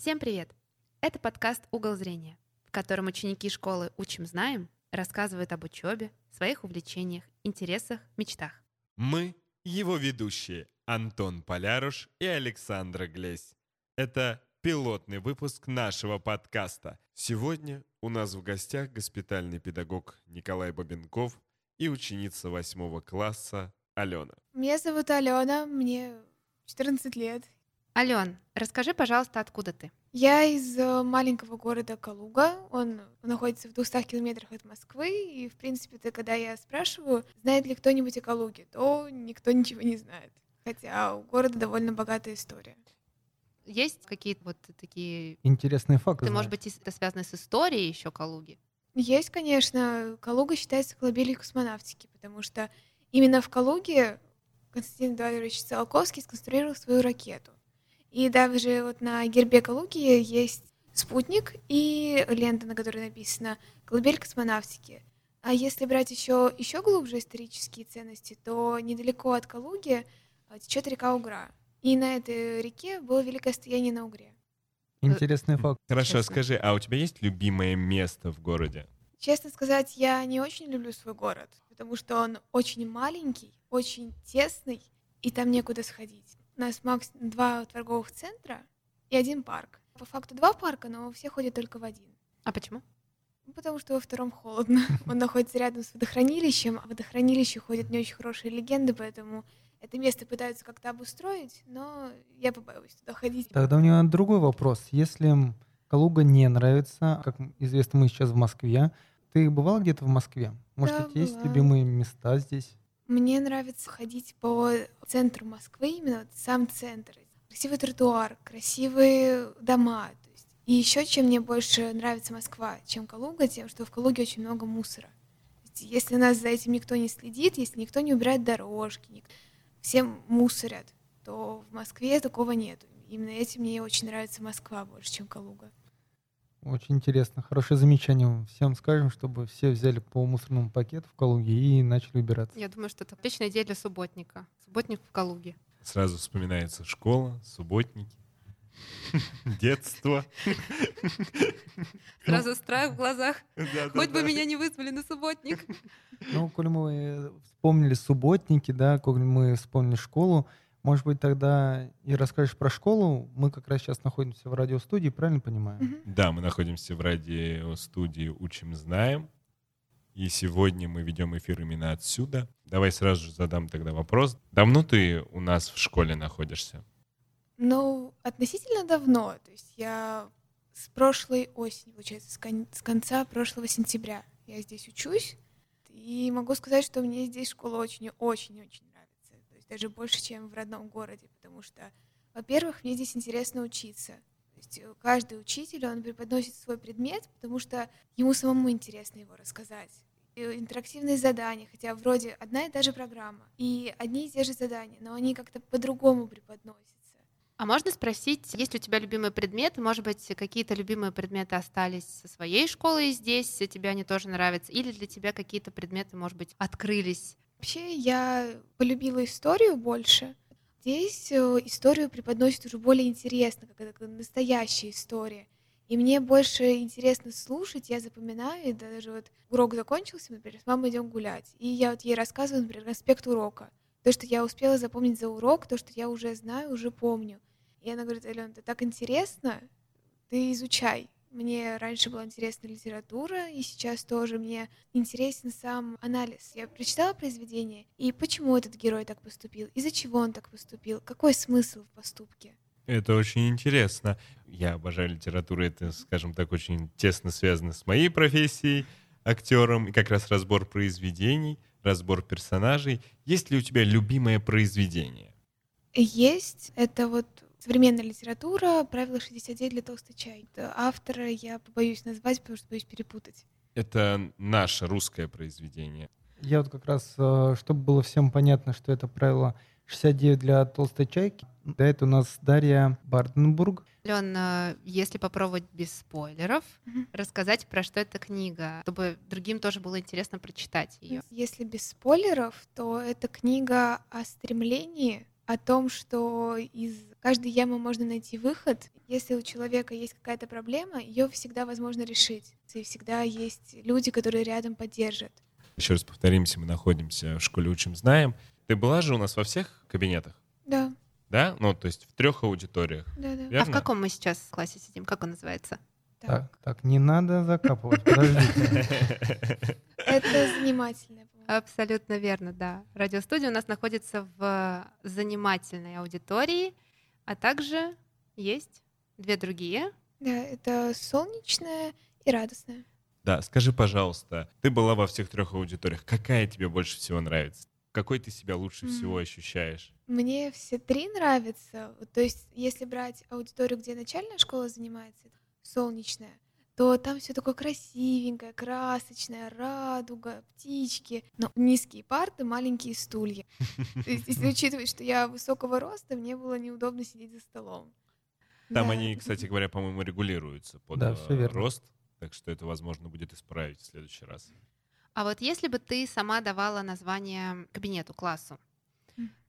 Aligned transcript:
Всем 0.00 0.18
привет! 0.18 0.56
Это 1.02 1.18
подкаст 1.18 1.62
«Угол 1.72 1.94
зрения», 1.94 2.38
в 2.64 2.70
котором 2.70 3.08
ученики 3.08 3.50
школы 3.50 3.92
«Учим, 3.98 4.24
знаем» 4.24 4.70
рассказывают 4.92 5.52
об 5.52 5.64
учебе, 5.64 6.10
своих 6.30 6.64
увлечениях, 6.64 7.22
интересах, 7.44 8.00
мечтах. 8.16 8.62
Мы— 8.96 9.36
его 9.62 9.98
ведущие 9.98 10.68
Антон 10.86 11.42
Поляруш 11.42 12.08
и 12.18 12.24
Александра 12.24 13.06
Глесь. 13.08 13.52
Это 13.98 14.42
пилотный 14.62 15.18
выпуск 15.18 15.66
нашего 15.66 16.18
подкаста. 16.18 16.98
Сегодня 17.12 17.84
у 18.00 18.08
нас 18.08 18.32
в 18.32 18.42
гостях 18.42 18.90
госпитальный 18.92 19.60
педагог 19.60 20.18
Николай 20.24 20.72
Бабенков 20.72 21.38
и 21.76 21.90
ученица 21.90 22.48
восьмого 22.48 23.02
класса 23.02 23.70
Алена. 23.94 24.32
Меня 24.54 24.78
зовут 24.78 25.10
Алена, 25.10 25.66
мне 25.66 26.14
14 26.64 27.14
лет. 27.16 27.50
Ален, 27.96 28.38
расскажи, 28.54 28.94
пожалуйста, 28.94 29.40
откуда 29.40 29.72
ты? 29.72 29.90
Я 30.12 30.44
из 30.44 30.76
э, 30.78 31.02
маленького 31.02 31.56
города 31.56 31.96
Калуга. 31.96 32.54
Он 32.70 33.00
находится 33.22 33.68
в 33.68 33.72
200 33.74 34.02
километрах 34.02 34.52
от 34.52 34.64
Москвы. 34.64 35.08
И, 35.10 35.48
в 35.48 35.54
принципе, 35.54 35.96
-то, 35.96 36.10
когда 36.10 36.34
я 36.34 36.56
спрашиваю, 36.56 37.24
знает 37.42 37.66
ли 37.66 37.74
кто-нибудь 37.74 38.16
о 38.18 38.20
Калуге, 38.20 38.66
то 38.70 39.08
никто 39.10 39.52
ничего 39.52 39.82
не 39.82 39.96
знает. 39.96 40.32
Хотя 40.64 41.14
у 41.14 41.22
города 41.22 41.58
довольно 41.58 41.92
богатая 41.92 42.34
история. 42.34 42.76
Есть 43.64 44.04
какие-то 44.06 44.44
вот 44.44 44.56
такие... 44.80 45.38
Интересные 45.42 45.98
факты. 45.98 46.26
Ты, 46.26 46.32
может 46.32 46.50
быть, 46.50 46.66
это 46.66 46.90
связано 46.90 47.22
с 47.22 47.34
историей 47.34 47.88
еще 47.88 48.10
Калуги? 48.10 48.58
Есть, 48.94 49.30
конечно. 49.30 50.16
Калуга 50.20 50.56
считается 50.56 50.96
колыбелью 50.96 51.38
космонавтики, 51.38 52.08
потому 52.08 52.42
что 52.42 52.68
именно 53.12 53.40
в 53.40 53.48
Калуге 53.48 54.18
Константин 54.72 55.14
Эдуардович 55.14 55.62
Циолковский 55.62 56.22
сконструировал 56.22 56.74
свою 56.74 57.02
ракету. 57.02 57.52
И 58.10 58.28
даже 58.28 58.82
вот 58.82 59.00
на 59.00 59.26
гербе 59.26 59.62
Калуги 59.62 59.98
есть 59.98 60.64
спутник 60.92 61.54
и 61.68 62.24
лента, 62.28 62.66
на 62.66 62.74
которой 62.74 63.04
написано 63.04 63.58
«Колыбель 63.84 64.18
космонавтики». 64.18 65.02
А 65.42 65.52
если 65.52 65.86
брать 65.86 66.10
еще, 66.10 66.52
еще 66.58 66.82
глубже 66.82 67.18
исторические 67.18 67.86
ценности, 67.86 68.36
то 68.44 68.78
недалеко 68.78 69.32
от 69.32 69.46
Калуги 69.46 70.04
а, 70.48 70.58
течет 70.58 70.86
река 70.86 71.14
Угра. 71.14 71.50
И 71.82 71.96
на 71.96 72.16
этой 72.16 72.60
реке 72.60 73.00
было 73.00 73.22
великое 73.22 73.54
стояние 73.54 73.92
на 73.92 74.04
Угре. 74.04 74.34
Интересный 75.00 75.56
факт. 75.56 75.78
Хорошо, 75.88 76.18
Честно. 76.18 76.34
скажи, 76.34 76.56
а 76.56 76.74
у 76.74 76.78
тебя 76.78 76.98
есть 76.98 77.22
любимое 77.22 77.74
место 77.74 78.30
в 78.32 78.40
городе? 78.42 78.86
Честно 79.18 79.48
сказать, 79.48 79.96
я 79.96 80.22
не 80.26 80.40
очень 80.40 80.66
люблю 80.66 80.92
свой 80.92 81.14
город, 81.14 81.48
потому 81.70 81.96
что 81.96 82.20
он 82.20 82.38
очень 82.52 82.86
маленький, 82.86 83.52
очень 83.70 84.12
тесный, 84.26 84.82
и 85.22 85.30
там 85.30 85.50
некуда 85.50 85.82
сходить. 85.82 86.36
У 86.60 86.62
нас 86.62 86.84
максимум 86.84 87.30
два 87.30 87.64
торговых 87.64 88.12
центра 88.12 88.58
и 89.08 89.16
один 89.16 89.42
парк. 89.42 89.80
По 89.94 90.04
факту 90.04 90.34
два 90.34 90.52
парка, 90.52 90.90
но 90.90 91.10
все 91.10 91.30
ходят 91.30 91.54
только 91.54 91.78
в 91.78 91.84
один. 91.84 92.04
А 92.44 92.52
почему? 92.52 92.82
Ну, 93.46 93.54
Потому 93.54 93.78
что 93.78 93.94
во 93.94 94.00
втором 94.00 94.30
холодно. 94.30 94.82
Он 95.06 95.16
находится 95.16 95.56
рядом 95.56 95.82
с 95.82 95.94
водохранилищем, 95.94 96.76
а 96.76 96.82
в 96.82 96.90
водохранилище 96.90 97.60
ходят 97.60 97.88
не 97.88 98.00
очень 98.00 98.14
хорошие 98.14 98.50
легенды, 98.50 98.92
поэтому 98.92 99.46
это 99.80 99.96
место 99.96 100.26
пытаются 100.26 100.62
как-то 100.62 100.90
обустроить, 100.90 101.62
но 101.66 102.10
я 102.36 102.52
побоюсь 102.52 102.94
туда 102.94 103.14
ходить. 103.14 103.48
Тогда 103.48 103.76
у 103.76 103.80
меня 103.80 104.02
другой 104.02 104.38
вопрос. 104.38 104.86
Если 104.90 105.54
Калуга 105.88 106.24
не 106.24 106.46
нравится, 106.46 107.22
как 107.24 107.36
известно, 107.58 108.00
мы 108.00 108.08
сейчас 108.08 108.28
в 108.28 108.36
Москве, 108.36 108.92
ты 109.32 109.48
бывал 109.48 109.80
где-то 109.80 110.04
в 110.04 110.08
Москве? 110.08 110.52
Может, 110.76 110.98
Да, 110.98 111.06
у 111.06 111.10
тебя 111.10 111.22
есть 111.22 111.42
любимые 111.42 111.84
места 111.84 112.36
здесь? 112.36 112.76
Мне 113.10 113.40
нравится 113.40 113.90
ходить 113.90 114.36
по 114.36 114.70
центру 115.04 115.44
Москвы, 115.44 115.88
именно 115.88 116.20
вот 116.20 116.28
сам 116.32 116.68
центр. 116.68 117.18
Красивый 117.48 117.76
тротуар, 117.76 118.38
красивые 118.44 119.52
дома. 119.60 120.10
То 120.22 120.30
есть. 120.30 120.46
И 120.66 120.74
еще 120.74 121.04
чем 121.04 121.26
мне 121.26 121.40
больше 121.40 121.92
нравится 121.92 122.32
Москва, 122.32 122.78
чем 122.86 123.08
Калуга, 123.08 123.48
тем, 123.48 123.68
что 123.68 123.84
в 123.84 123.90
Калуге 123.90 124.22
очень 124.22 124.42
много 124.42 124.64
мусора. 124.64 125.10
Если 125.74 126.14
нас 126.14 126.36
за 126.36 126.50
этим 126.50 126.70
никто 126.70 126.94
не 126.94 127.08
следит, 127.08 127.58
если 127.58 127.80
никто 127.80 127.98
не 127.98 128.14
убирает 128.14 128.44
дорожки, 128.44 129.10
ник- 129.10 129.28
все 129.80 130.04
мусорят, 130.04 130.86
то 131.24 131.64
в 131.68 131.74
Москве 131.74 132.20
такого 132.20 132.52
нет. 132.52 132.86
Именно 133.08 133.30
этим 133.30 133.62
мне 133.62 133.82
очень 133.82 134.06
нравится 134.06 134.40
Москва 134.40 134.84
больше, 134.84 135.10
чем 135.10 135.26
Калуга. 135.26 135.72
Очень 136.62 136.96
интересно. 136.96 137.42
Хорошее 137.42 137.78
замечание. 137.78 138.44
Всем 138.54 138.74
скажем, 138.74 139.10
чтобы 139.10 139.46
все 139.46 139.70
взяли 139.70 139.98
по 139.98 140.26
мусорному 140.26 140.70
пакету 140.70 141.08
в 141.08 141.16
Калуге 141.16 141.52
и 141.52 141.82
начали 141.82 142.18
убираться. 142.18 142.58
Я 142.58 142.68
думаю, 142.68 142.90
что 142.90 143.04
это 143.04 143.14
отличная 143.14 143.48
идея 143.48 143.64
для 143.64 143.74
субботника. 143.74 144.46
Субботник 144.64 145.00
в 145.02 145.10
Калуге. 145.10 145.56
Сразу 145.82 146.18
вспоминается 146.18 146.84
школа, 146.84 147.40
субботники, 147.42 148.14
детство. 149.60 150.24
Сразу 152.26 152.54
страх 152.54 152.92
в 152.92 152.96
глазах. 152.96 153.36
Хоть 153.94 154.10
бы 154.10 154.22
меня 154.22 154.44
не 154.44 154.56
вызвали 154.56 154.90
на 154.90 155.02
субботник. 155.02 155.64
Ну, 156.32 156.50
коли 156.50 156.68
мы 156.68 157.32
вспомнили 157.44 157.94
субботники, 157.94 158.72
да, 158.72 158.98
коли 158.98 159.22
мы 159.22 159.54
вспомнили 159.56 159.96
школу, 159.96 160.46
может 160.82 161.04
быть, 161.04 161.20
тогда 161.20 161.90
и 162.04 162.14
расскажешь 162.14 162.56
про 162.56 162.70
школу. 162.70 163.30
Мы 163.34 163.50
как 163.50 163.68
раз 163.68 163.82
сейчас 163.82 164.02
находимся 164.04 164.48
в 164.48 164.54
радиостудии, 164.54 165.08
правильно 165.10 165.40
понимаю? 165.40 165.80
Да, 166.04 166.32
мы 166.32 166.40
находимся 166.40 166.94
в 166.96 167.00
радиостудии 167.00 168.28
«Учим, 168.28 168.74
знаем». 168.74 169.28
И 170.14 170.28
сегодня 170.28 170.88
мы 170.88 171.02
ведем 171.02 171.36
эфир 171.36 171.60
именно 171.60 171.92
отсюда. 171.92 172.48
Давай 172.64 172.90
сразу 172.90 173.24
же 173.26 173.32
задам 173.32 173.68
тогда 173.68 173.92
вопрос. 173.92 174.36
Давно 174.50 174.82
ты 174.82 175.22
у 175.30 175.40
нас 175.40 175.70
в 175.70 175.78
школе 175.78 176.16
находишься? 176.16 176.84
Ну, 177.56 178.14
относительно 178.22 178.86
давно. 178.86 179.34
То 179.44 179.50
есть 179.50 179.72
я 179.76 180.28
с 180.72 180.88
прошлой 180.88 181.50
осени, 181.54 181.92
получается, 181.92 182.30
с, 182.32 182.38
кон- 182.38 182.66
с 182.72 182.82
конца 182.82 183.24
прошлого 183.24 183.68
сентября 183.68 184.24
я 184.46 184.60
здесь 184.62 184.88
учусь. 184.88 185.36
И 185.88 186.30
могу 186.32 186.54
сказать, 186.54 186.84
что 186.84 187.02
мне 187.02 187.26
здесь 187.26 187.50
школа 187.50 187.76
очень-очень-очень 187.76 188.89
даже 189.70 189.88
больше, 189.88 190.20
чем 190.20 190.48
в 190.48 190.54
родном 190.54 190.88
городе. 190.88 191.28
Потому 191.40 191.62
что, 191.62 191.92
во-первых, 192.34 192.84
мне 192.84 192.94
здесь 192.94 193.16
интересно 193.16 193.62
учиться. 193.62 194.12
То 194.54 194.58
есть 194.58 194.78
э, 194.78 194.94
каждый 195.00 195.40
учитель, 195.40 195.86
он 195.86 196.02
преподносит 196.02 196.54
свой 196.54 196.76
предмет, 196.76 197.22
потому 197.36 197.58
что 197.58 197.88
ему 198.16 198.34
самому 198.34 198.70
интересно 198.70 199.20
его 199.20 199.36
рассказать. 199.36 199.92
И 200.34 200.42
интерактивные 200.42 201.16
задания, 201.16 201.68
хотя 201.70 201.94
вроде 201.94 202.30
одна 202.32 202.66
и 202.66 202.70
та 202.70 202.82
же 202.82 202.92
программа, 202.92 203.48
и 203.56 203.94
одни 203.98 204.26
и 204.26 204.30
те 204.30 204.44
же 204.44 204.52
задания, 204.52 204.98
но 205.00 205.14
они 205.14 205.34
как-то 205.34 205.60
по-другому 205.60 206.26
преподносятся. 206.26 206.90
А 207.56 207.66
можно 207.66 207.90
спросить, 207.90 208.54
есть 208.54 208.74
у 208.74 208.78
тебя 208.78 208.98
любимые 208.98 209.30
предметы? 209.30 209.80
Может 209.80 210.04
быть, 210.04 210.32
какие-то 210.34 210.74
любимые 210.74 211.12
предметы 211.12 211.56
остались 211.56 212.06
со 212.06 212.26
своей 212.26 212.66
школы 212.66 213.12
здесь, 213.12 213.48
тебе 213.68 213.90
они 213.90 214.02
тоже 214.02 214.28
нравятся? 214.28 214.72
Или 214.72 214.92
для 214.92 215.06
тебя 215.06 215.32
какие-то 215.32 215.70
предметы, 215.70 216.16
может 216.16 216.38
быть, 216.38 216.54
открылись? 216.58 217.36
Вообще, 217.60 217.92
я 217.92 218.58
полюбила 218.78 219.22
историю 219.22 219.76
больше. 219.76 220.34
Здесь 220.80 221.30
э, 221.30 221.36
историю 221.66 222.08
преподносят 222.08 222.64
уже 222.64 222.78
более 222.78 223.06
интересно, 223.06 223.66
как 223.66 223.78
это 223.82 224.06
настоящая 224.06 224.88
история. 224.88 225.46
И 225.86 225.98
мне 225.98 226.20
больше 226.20 226.78
интересно 226.78 227.32
слушать, 227.32 227.90
я 227.90 228.00
запоминаю, 228.00 228.70
и 228.70 228.72
даже 228.72 229.12
вот 229.12 229.26
урок 229.50 229.74
закончился, 229.74 230.32
например, 230.32 230.58
с 230.58 230.66
мамой 230.66 230.88
идем 230.88 231.10
гулять. 231.10 231.54
И 231.58 231.68
я 231.68 231.90
вот 231.90 232.00
ей 232.00 232.14
рассказываю, 232.14 232.62
например, 232.62 232.88
аспект 232.88 233.26
урока. 233.26 233.68
То, 234.04 234.10
что 234.10 234.24
я 234.24 234.42
успела 234.42 234.78
запомнить 234.78 235.20
за 235.20 235.28
урок, 235.28 235.66
то, 235.66 235.76
что 235.76 235.92
я 235.94 236.08
уже 236.08 236.34
знаю, 236.34 236.72
уже 236.72 236.90
помню. 236.90 237.42
И 237.82 237.90
она 237.90 238.04
говорит, 238.04 238.24
Алена, 238.24 238.48
это 238.48 238.62
так 238.62 238.82
интересно, 238.82 239.60
ты 240.30 240.50
изучай. 240.52 241.10
Мне 241.30 241.76
раньше 241.76 242.10
была 242.10 242.24
интересна 242.24 242.66
литература, 242.66 243.48
и 243.48 243.62
сейчас 243.62 244.04
тоже 244.04 244.38
мне 244.38 244.68
интересен 244.92 245.52
сам 245.52 245.96
анализ. 246.00 246.52
Я 246.56 246.66
прочитала 246.66 247.14
произведение, 247.14 247.86
и 247.98 248.10
почему 248.10 248.56
этот 248.56 248.74
герой 248.74 249.04
так 249.04 249.20
поступил, 249.22 249.68
из-за 249.74 249.92
чего 249.92 250.18
он 250.18 250.32
так 250.32 250.48
поступил, 250.50 251.00
какой 251.00 251.32
смысл 251.32 251.84
в 251.84 251.88
поступке. 251.90 252.56
Это 252.86 253.14
очень 253.14 253.48
интересно. 253.48 254.18
Я 254.48 254.74
обожаю 254.74 255.10
литературу. 255.10 255.64
Это, 255.64 255.92
скажем 255.92 256.34
так, 256.34 256.50
очень 256.50 256.88
тесно 256.96 257.30
связано 257.30 257.72
с 257.72 257.86
моей 257.86 258.10
профессией 258.10 258.84
актером. 259.22 259.86
И 259.86 259.92
как 259.92 260.10
раз 260.10 260.28
разбор 260.28 260.66
произведений, 260.66 261.60
разбор 261.84 262.22
персонажей. 262.22 263.00
Есть 263.24 263.52
ли 263.52 263.58
у 263.58 263.60
тебя 263.60 263.84
любимое 263.84 264.40
произведение? 264.40 265.32
Есть, 265.94 266.72
это 266.74 267.06
вот 267.06 267.26
современная 267.60 268.04
литература, 268.04 268.84
правило 268.84 269.20
69 269.20 269.72
для 269.72 269.82
толстой 269.82 270.14
чай. 270.16 270.48
Это 270.52 270.72
Автора 270.76 271.28
я 271.28 271.58
побоюсь 271.58 272.04
назвать, 272.04 272.40
потому 272.40 272.56
что 272.56 272.68
боюсь 272.68 272.84
перепутать. 272.84 273.44
Это 273.74 274.32
наше 274.38 274.86
русское 274.86 275.28
произведение. 275.28 276.08
Я 276.42 276.62
вот 276.62 276.70
как 276.70 276.86
раз, 276.86 277.14
э, 277.18 277.54
чтобы 277.58 277.82
было 277.82 278.02
всем 278.02 278.30
понятно, 278.30 278.72
что 278.72 278.92
это 278.92 279.06
правило 279.06 279.54
69 279.86 280.38
для 280.38 280.64
толстой 280.64 281.06
чайки, 281.06 281.46
да, 281.64 281.84
это 281.84 282.04
у 282.04 282.08
нас 282.08 282.38
Дарья 282.42 282.98
Барденбург. 283.04 283.84
Лен, 284.04 284.34
а, 284.36 284.76
если 284.84 285.18
попробовать 285.18 285.64
без 285.72 285.92
спойлеров, 285.92 286.64
Мгм. 286.86 287.08
рассказать, 287.12 287.66
про 287.66 287.82
что 287.82 288.00
эта 288.00 288.18
книга, 288.18 288.80
чтобы 288.82 289.18
другим 289.28 289.58
тоже 289.60 289.80
было 289.80 289.98
интересно 289.98 290.38
прочитать 290.38 290.96
ее. 291.00 291.22
Если 291.30 291.64
без 291.64 291.88
спойлеров, 291.88 292.54
то 292.74 292.98
это 293.00 293.28
книга 293.28 294.00
о 294.10 294.24
стремлении, 294.24 295.26
о 295.46 295.58
том, 295.58 295.88
что 295.90 296.56
из 296.56 296.94
каждой 297.20 297.50
ямы 297.50 297.78
можно 297.78 298.04
найти 298.04 298.38
выход. 298.38 298.90
Если 299.08 299.34
у 299.34 299.42
человека 299.42 299.94
есть 299.94 300.14
какая-то 300.14 300.46
проблема, 300.46 301.00
ее 301.00 301.28
всегда 301.28 301.66
возможно 301.66 302.02
решить. 302.02 302.54
И 302.74 302.82
всегда 302.82 303.22
есть 303.22 303.74
люди, 303.84 304.10
которые 304.10 304.44
рядом 304.44 304.74
поддержат. 304.74 305.32
Еще 305.76 305.94
раз 305.94 306.04
повторимся, 306.04 306.60
мы 306.60 306.66
находимся 306.66 307.38
в 307.38 307.40
школе 307.40 307.70
«Учим, 307.70 307.94
знаем». 307.94 308.34
Ты 308.66 308.76
была 308.76 309.00
же 309.02 309.14
у 309.14 309.18
нас 309.18 309.36
во 309.36 309.44
всех 309.44 309.84
кабинетах? 309.88 310.40
Да, 310.66 310.92
Да? 311.28 311.56
Ну, 311.58 311.74
то 311.74 311.86
есть 311.86 312.06
в 312.08 312.12
трех 312.12 312.44
аудиториях, 312.44 313.06
да, 313.16 313.34
да. 313.34 313.44
верно? 313.44 313.62
А 313.62 313.64
в 313.64 313.70
каком 313.70 314.00
мы 314.00 314.08
сейчас 314.08 314.38
классе 314.50 314.78
сидим? 314.78 315.04
Как 315.04 315.22
он 315.22 315.30
называется? 315.30 315.78
Так, 316.20 316.54
так, 316.62 316.84
не 316.84 316.98
надо 316.98 317.44
закапывать, 317.44 318.04
подождите. 318.04 318.86
Это 319.96 320.48
занимательно. 320.58 321.22
Абсолютно 321.46 322.18
верно, 322.18 322.52
да. 322.52 322.84
Радиостудия 322.94 323.48
у 323.48 323.52
нас 323.52 323.66
находится 323.66 324.28
в 324.36 324.86
занимательной 325.02 325.96
аудитории, 325.96 326.74
а 327.24 327.36
также 327.36 327.96
есть 328.36 328.82
две 329.18 329.36
другие. 329.36 329.92
Да, 330.20 330.30
это 330.30 330.92
солнечное 330.94 331.94
и 332.24 332.30
радостное. 332.30 332.84
Да, 333.24 333.42
скажи, 333.42 333.72
пожалуйста, 333.72 334.50
ты 334.62 334.70
была 334.70 334.94
во 334.94 335.06
всех 335.06 335.28
трех 335.28 335.54
аудиториях. 335.54 336.04
Какая 336.04 336.46
тебе 336.46 336.68
больше 336.68 336.96
всего 336.96 337.20
нравится? 337.20 337.68
Какой 337.92 338.18
ты 338.18 338.30
себя 338.30 338.56
лучше 338.56 338.86
М. 338.86 338.92
всего 338.92 339.16
ощущаешь? 339.18 339.92
Мне 340.06 340.50
все 340.52 340.78
три 340.78 341.08
нравятся. 341.08 341.94
То 342.12 342.20
есть, 342.20 342.48
если 342.52 342.84
брать 342.84 343.24
аудиторию, 343.30 343.78
где 343.78 343.94
начальная 343.94 344.38
школа 344.38 344.68
занимается, 344.68 345.30
солнечная, 345.62 346.38
то 346.80 346.96
там 346.96 347.20
все 347.20 347.34
такое 347.34 347.52
красивенькое, 347.52 348.54
красочное, 348.54 349.50
радуга, 349.50 350.42
птички. 350.54 351.22
Но 351.36 351.52
низкие 351.54 352.02
парты, 352.02 352.42
маленькие 352.42 352.94
стулья. 352.94 353.44
То 354.02 354.10
есть, 354.10 354.26
если 354.26 354.46
учитывать, 354.46 354.88
что 354.88 355.04
я 355.04 355.28
высокого 355.28 355.78
роста, 355.78 356.16
мне 356.16 356.38
было 356.38 356.58
неудобно 356.58 357.04
сидеть 357.04 357.32
за 357.32 357.40
столом. 357.40 357.92
Там 358.72 358.86
Да. 358.86 358.92
они, 358.94 359.14
кстати 359.16 359.44
говоря, 359.44 359.68
по-моему, 359.68 360.00
регулируются 360.00 360.78
под 360.78 361.00
Да, 361.00 361.14
э, 361.28 361.46
рост, 361.48 361.84
так 362.18 362.32
что 362.32 362.50
это, 362.50 362.64
возможно, 362.64 363.10
будет 363.10 363.34
исправить 363.34 363.78
в 363.80 363.84
следующий 363.84 364.24
раз. 364.24 364.50
А 365.12 365.24
вот 365.24 365.42
если 365.42 365.68
бы 365.68 365.78
ты 365.78 366.06
сама 366.06 366.40
давала 366.40 366.80
название 366.80 367.68
кабинету, 367.72 368.14
классу, 368.14 368.58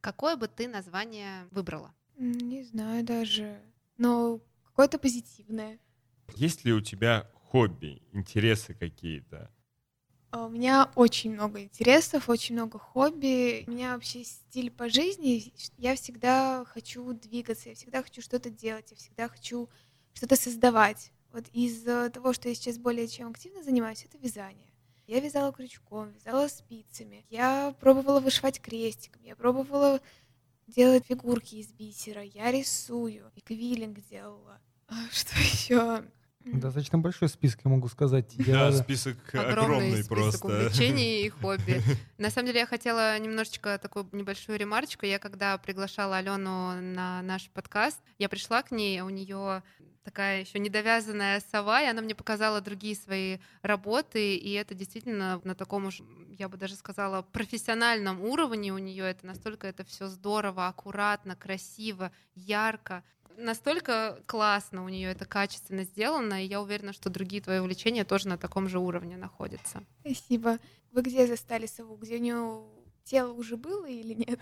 какое 0.01 0.36
бы 0.36 0.50
ты 0.50 0.68
название 0.68 1.48
выбрала? 1.51 1.94
Не 2.18 2.66
знаю 2.66 3.06
даже. 3.06 3.62
Но 3.98 4.42
какое-то 4.66 5.00
позитивное. 5.00 5.80
Есть 6.36 6.66
ли 6.66 6.74
у 6.74 6.81
тебя 6.81 7.30
хобби, 7.33 8.01
интересы 8.12 8.74
какие-то? 8.74 9.51
А 10.31 10.45
У 10.45 10.50
меня 10.50 10.89
очень 10.95 11.33
много 11.33 11.62
интересов, 11.62 12.30
очень 12.30 12.56
много 12.56 12.80
хобби. 12.80 13.66
У 13.68 13.72
меня 13.72 13.94
вообще 13.94 14.24
стиль 14.24 14.72
по 14.72 14.89
жизни. 14.89 15.54
Я 15.78 15.95
всегда 15.95 16.63
хочу 16.66 17.13
двигаться, 17.13 17.69
я 17.69 17.75
всегда 17.75 18.01
хочу 18.01 18.22
что-то 18.22 18.50
делать, 18.50 18.92
я 18.92 18.98
всегда 18.98 19.28
хочу 19.28 19.69
что-то 20.13 20.38
создавать. 20.38 21.12
Вот 21.33 21.45
из 21.51 21.86
э, 21.86 22.10
того, 22.10 22.33
что 22.33 22.50
я 22.50 22.56
сейчас 22.56 22.78
более 22.78 23.07
чем 23.07 23.31
активно 23.31 23.63
занимаюсь, 23.63 24.06
это 24.06 24.18
вязание. 24.18 24.72
Я 25.07 25.19
вязала 25.19 25.51
крючком, 25.51 26.12
вязала 26.12 26.48
спицами. 26.48 27.25
Я 27.30 27.75
пробовала 27.81 28.22
вышивать 28.22 28.62
крестиком, 28.62 29.22
я 29.24 29.36
пробовала 29.36 30.00
делать 30.68 31.06
фигурки 31.06 31.56
из 31.56 31.74
бисера, 31.74 32.24
я 32.24 32.51
рисую, 32.51 33.31
и 33.36 33.42
квиллинг 33.42 34.00
делала. 34.10 34.62
А 34.88 34.95
что 35.12 35.38
еще? 35.39 36.04
Достаточно 36.46 36.98
большой 36.98 37.30
список, 37.30 37.62
я 37.64 37.72
могу 37.72 37.88
сказать. 37.88 38.34
Да, 38.38 38.68
Я 38.68 38.72
список 38.72 39.18
Огромный 39.34 39.52
огромный 39.52 40.04
список 40.04 40.10
просто. 40.10 40.48
увлечений 40.48 41.26
и 41.26 41.30
хобби. 41.42 41.82
На 42.18 42.30
самом 42.30 42.48
деле 42.48 42.60
я 42.62 42.66
хотела 42.66 43.18
немножечко 43.20 43.78
такую 43.78 44.08
небольшую 44.12 44.58
ремарочку. 44.58 45.06
Я 45.06 45.20
когда 45.20 45.58
приглашала 45.58 46.18
Алену 46.18 46.82
на 46.82 47.22
наш 47.22 47.50
подкаст, 47.50 48.00
я 48.18 48.30
пришла 48.30 48.62
к 48.64 48.72
ней, 48.72 49.02
у 49.02 49.10
нее 49.10 49.64
такая 50.04 50.42
еще 50.42 50.60
недовязанная 50.60 51.42
сова, 51.52 51.82
и 51.82 51.86
она 51.86 52.02
мне 52.02 52.16
показала 52.16 52.62
другие 52.62 52.96
свои 52.96 53.38
работы, 53.62 54.36
и 54.36 54.52
это 54.54 54.74
действительно 54.74 55.40
на 55.44 55.56
таком 55.56 55.86
уж, 55.86 56.02
я 56.38 56.50
бы 56.50 56.58
даже 56.58 56.76
сказала, 56.76 57.22
профессиональном 57.22 58.22
уровне 58.22 58.74
у 58.74 58.78
нее 58.78 59.06
это 59.06 59.26
настолько 59.26 59.68
это 59.68 59.84
все 59.84 60.08
здорово, 60.08 60.68
аккуратно, 60.68 61.36
красиво, 61.36 62.12
ярко. 62.36 63.04
Настолько 63.38 64.22
классно 64.25 64.83
у 64.83 64.89
нее 64.89 65.12
это 65.12 65.25
качественно 65.25 65.83
сделано, 65.83 66.44
и 66.44 66.48
я 66.48 66.62
уверена, 66.62 66.94
что 66.94 67.10
другие 67.10 67.42
твои 67.42 67.60
увлечения 67.60 68.04
тоже 68.04 68.28
на 68.28 68.38
таком 68.38 68.68
же 68.69 68.80
уровне 68.80 69.18
находятся. 69.18 69.83
Спасибо. 70.01 70.60
Вы 70.92 71.01
где 71.01 71.28
застали 71.28 71.66
сову? 71.66 71.95
Где 71.95 72.18
у 72.18 72.19
нее 72.19 72.63
тело 73.04 73.31
уже 73.33 73.57
было 73.57 73.86
или 73.86 74.13
нет? 74.13 74.39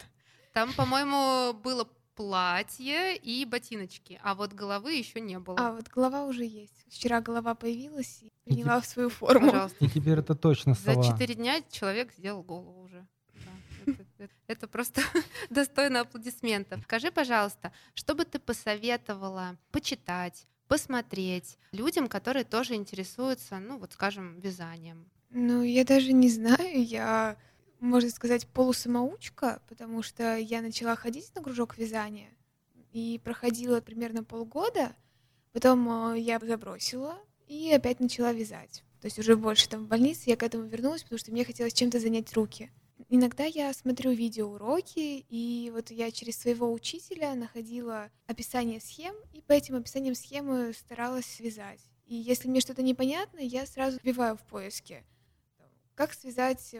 Там, 0.54 0.74
по-моему, 0.74 1.54
было 1.54 1.88
платье 2.16 3.16
и 3.16 3.46
ботиночки, 3.46 4.20
а 4.24 4.36
вот 4.36 4.52
головы 4.52 4.94
еще 4.96 5.22
не 5.22 5.40
было. 5.40 5.58
А, 5.58 5.72
вот 5.72 5.88
голова 5.88 6.26
уже 6.26 6.44
есть. 6.44 6.86
Вчера 6.90 7.22
голова 7.22 7.56
появилась 7.56 8.20
и 8.22 8.34
приняла 8.44 8.82
в 8.82 8.86
свою 8.86 9.10
форму. 9.10 9.52
Пожалуйста. 9.52 9.86
И 9.86 9.88
теперь 9.88 10.20
это 10.20 10.36
точно 10.36 10.74
За 10.74 10.94
сова. 10.96 11.04
четыре 11.04 11.36
дня 11.36 11.62
человек 11.72 12.12
сделал 12.12 12.44
голову 12.44 12.79
это, 14.48 14.68
просто 14.68 15.02
достойно 15.50 16.02
аплодисментов. 16.02 16.84
Скажи, 16.84 17.12
пожалуйста, 17.12 17.72
что 17.94 18.16
бы 18.16 18.26
ты 18.26 18.40
посоветовала 18.40 19.58
почитать, 19.72 20.48
посмотреть 20.68 21.58
людям, 21.72 22.08
которые 22.08 22.46
тоже 22.46 22.76
интересуются, 22.76 23.60
ну 23.60 23.78
вот, 23.78 23.94
скажем, 23.94 24.40
вязанием? 24.40 25.10
Ну, 25.30 25.64
я 25.64 25.84
даже 25.86 26.12
не 26.14 26.30
знаю, 26.30 26.84
я, 26.84 27.38
можно 27.80 28.10
сказать, 28.10 28.48
полусамоучка, 28.48 29.62
потому 29.68 30.02
что 30.02 30.38
я 30.38 30.62
начала 30.62 30.96
ходить 30.96 31.32
на 31.36 31.44
кружок 31.44 31.78
вязания 31.78 32.30
и 32.92 33.22
проходила 33.24 33.82
примерно 33.82 34.24
полгода, 34.24 34.96
потом 35.54 36.14
э, 36.14 36.20
я 36.20 36.40
забросила 36.40 37.20
и 37.48 37.72
опять 37.72 38.00
начала 38.00 38.34
вязать. 38.34 38.84
То 39.02 39.06
есть 39.06 39.20
уже 39.20 39.36
больше 39.36 39.70
там 39.70 39.86
в 39.86 39.88
больнице 39.88 40.30
я 40.30 40.36
к 40.36 40.44
этому 40.44 40.66
вернулась, 40.66 41.04
потому 41.04 41.20
что 41.20 41.32
мне 41.32 41.46
хотелось 41.46 41.74
чем-то 41.74 42.00
занять 42.00 42.34
руки. 42.34 42.72
Иногда 43.08 43.46
я 43.46 43.74
смотрю 43.74 44.12
видеоуроки, 44.12 45.26
и 45.30 45.72
вот 45.74 45.90
я 45.92 46.12
через 46.12 46.38
своего 46.38 46.72
учителя 46.72 47.34
находила 47.36 48.10
описание 48.28 48.82
схем, 48.82 49.16
и 49.34 49.42
по 49.42 49.54
этим 49.54 49.76
описаниям 49.76 50.16
схемы 50.16 50.74
старалась 50.74 51.26
связать. 51.26 51.80
И 52.06 52.16
если 52.16 52.50
мне 52.50 52.60
что-то 52.60 52.82
непонятно, 52.82 53.40
я 53.40 53.66
сразу 53.66 54.00
вбиваю 54.00 54.36
в 54.36 54.42
поиске 54.42 55.06
как 56.00 56.14
связать, 56.14 56.74